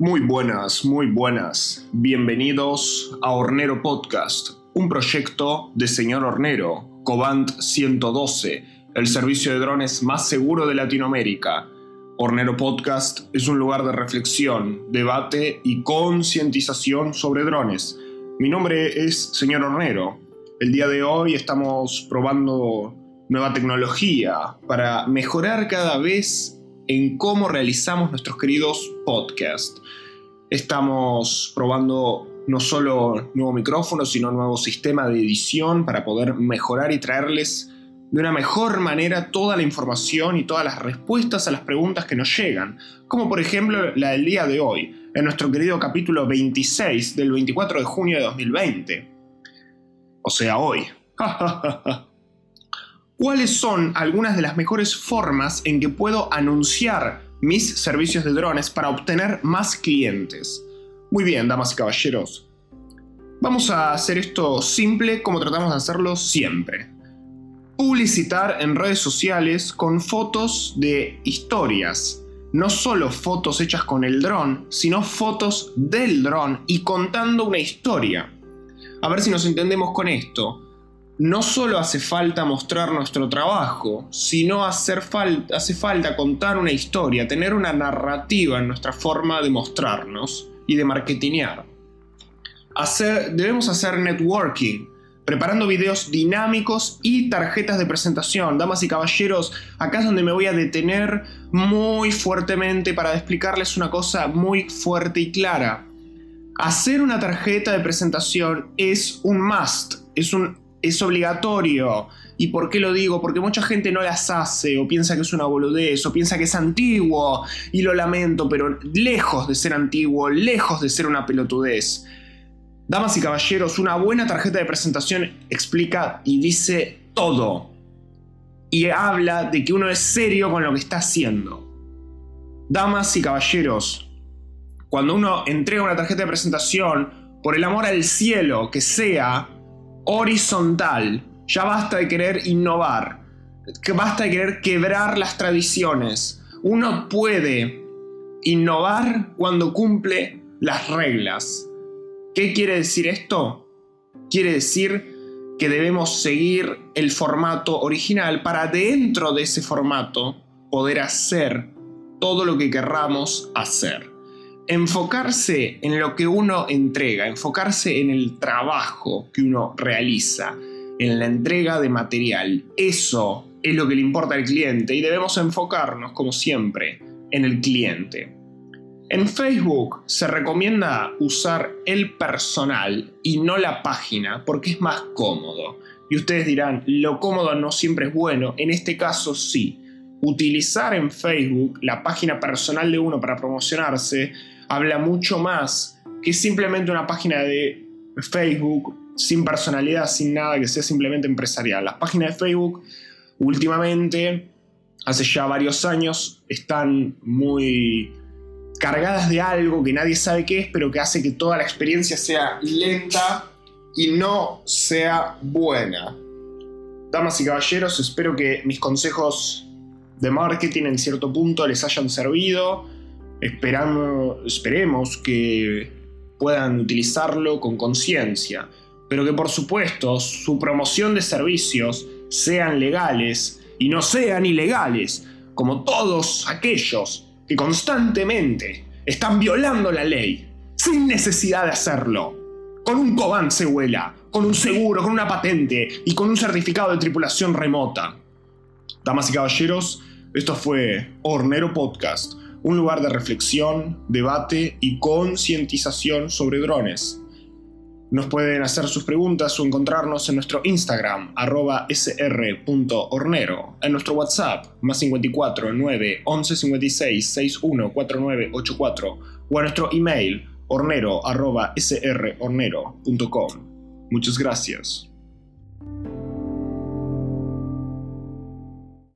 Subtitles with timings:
[0.00, 1.86] Muy buenas, muy buenas.
[1.92, 10.02] Bienvenidos a Hornero Podcast, un proyecto de señor Hornero, Cobant 112, el servicio de drones
[10.02, 11.68] más seguro de Latinoamérica.
[12.16, 17.98] Hornero Podcast es un lugar de reflexión, debate y concientización sobre drones.
[18.38, 20.18] Mi nombre es señor Hornero.
[20.60, 22.94] El día de hoy estamos probando
[23.28, 26.59] nueva tecnología para mejorar cada vez
[26.90, 29.80] en cómo realizamos nuestros queridos podcasts.
[30.50, 36.98] Estamos probando no solo nuevo micrófono, sino nuevo sistema de edición para poder mejorar y
[36.98, 37.70] traerles
[38.10, 42.16] de una mejor manera toda la información y todas las respuestas a las preguntas que
[42.16, 47.14] nos llegan, como por ejemplo la del día de hoy, en nuestro querido capítulo 26
[47.14, 49.10] del 24 de junio de 2020.
[50.22, 50.88] O sea, hoy.
[53.20, 58.70] ¿Cuáles son algunas de las mejores formas en que puedo anunciar mis servicios de drones
[58.70, 60.64] para obtener más clientes?
[61.10, 62.48] Muy bien, damas y caballeros.
[63.42, 66.90] Vamos a hacer esto simple como tratamos de hacerlo siempre.
[67.76, 72.22] Publicitar en redes sociales con fotos de historias.
[72.54, 78.32] No solo fotos hechas con el dron, sino fotos del dron y contando una historia.
[79.02, 80.69] A ver si nos entendemos con esto
[81.20, 85.02] no solo hace falta mostrar nuestro trabajo, sino hacer
[85.54, 90.84] hace falta contar una historia, tener una narrativa en nuestra forma de mostrarnos y de
[90.86, 91.66] marketinear.
[93.32, 94.86] debemos hacer networking,
[95.26, 98.56] preparando videos dinámicos y tarjetas de presentación.
[98.56, 103.90] Damas y caballeros, acá es donde me voy a detener muy fuertemente para explicarles una
[103.90, 105.86] cosa muy fuerte y clara.
[106.56, 112.08] Hacer una tarjeta de presentación es un must, es un es obligatorio.
[112.36, 113.20] ¿Y por qué lo digo?
[113.20, 116.44] Porque mucha gente no las hace o piensa que es una boludez o piensa que
[116.44, 122.06] es antiguo y lo lamento, pero lejos de ser antiguo, lejos de ser una pelotudez.
[122.88, 127.70] Damas y caballeros, una buena tarjeta de presentación explica y dice todo.
[128.70, 131.68] Y habla de que uno es serio con lo que está haciendo.
[132.68, 134.08] Damas y caballeros,
[134.88, 139.48] cuando uno entrega una tarjeta de presentación, por el amor al cielo, que sea
[140.12, 141.22] horizontal.
[141.46, 143.20] Ya basta de querer innovar.
[143.80, 146.42] Que basta de querer quebrar las tradiciones.
[146.64, 147.84] Uno puede
[148.42, 151.64] innovar cuando cumple las reglas.
[152.34, 153.68] ¿Qué quiere decir esto?
[154.30, 160.42] Quiere decir que debemos seguir el formato original para dentro de ese formato
[160.72, 161.70] poder hacer
[162.20, 164.09] todo lo que querramos hacer
[164.70, 170.54] enfocarse en lo que uno entrega, enfocarse en el trabajo que uno realiza,
[170.96, 172.62] en la entrega de material.
[172.76, 177.60] Eso es lo que le importa al cliente y debemos enfocarnos, como siempre, en el
[177.60, 178.32] cliente.
[179.08, 185.80] En Facebook se recomienda usar el personal y no la página porque es más cómodo.
[186.08, 189.80] Y ustedes dirán, lo cómodo no siempre es bueno, en este caso sí.
[190.22, 194.32] Utilizar en Facebook la página personal de uno para promocionarse
[194.70, 197.84] habla mucho más que simplemente una página de
[198.30, 201.84] Facebook sin personalidad, sin nada, que sea simplemente empresarial.
[201.84, 202.82] Las páginas de Facebook
[203.40, 204.48] últimamente,
[205.04, 208.12] hace ya varios años, están muy
[208.78, 212.16] cargadas de algo que nadie sabe qué es, pero que hace que toda la experiencia
[212.16, 213.50] sea lenta
[213.96, 216.16] y no sea buena.
[217.10, 219.66] Damas y caballeros, espero que mis consejos
[220.20, 222.99] de marketing en cierto punto les hayan servido
[223.40, 225.90] Esperamos, esperemos que
[226.38, 228.68] puedan utilizarlo con conciencia,
[229.08, 235.84] pero que por supuesto su promoción de servicios sean legales y no sean ilegales, como
[235.84, 242.36] todos aquellos que constantemente están violando la ley, sin necesidad de hacerlo,
[242.84, 246.92] con un Cobán se vuela, con un seguro, con una patente y con un certificado
[246.92, 248.16] de tripulación remota.
[249.02, 250.02] Damas y caballeros,
[250.34, 257.20] esto fue Hornero Podcast un lugar de reflexión, debate y concientización sobre drones.
[258.10, 264.66] Nos pueden hacer sus preguntas o encontrarnos en nuestro Instagram, arroba sr.hornero, en nuestro WhatsApp,
[264.80, 269.18] más 54 9 11 56 61 49 84,
[269.48, 274.08] o a nuestro email, hornero arroba srhornero.com.
[274.10, 275.09] Muchas gracias.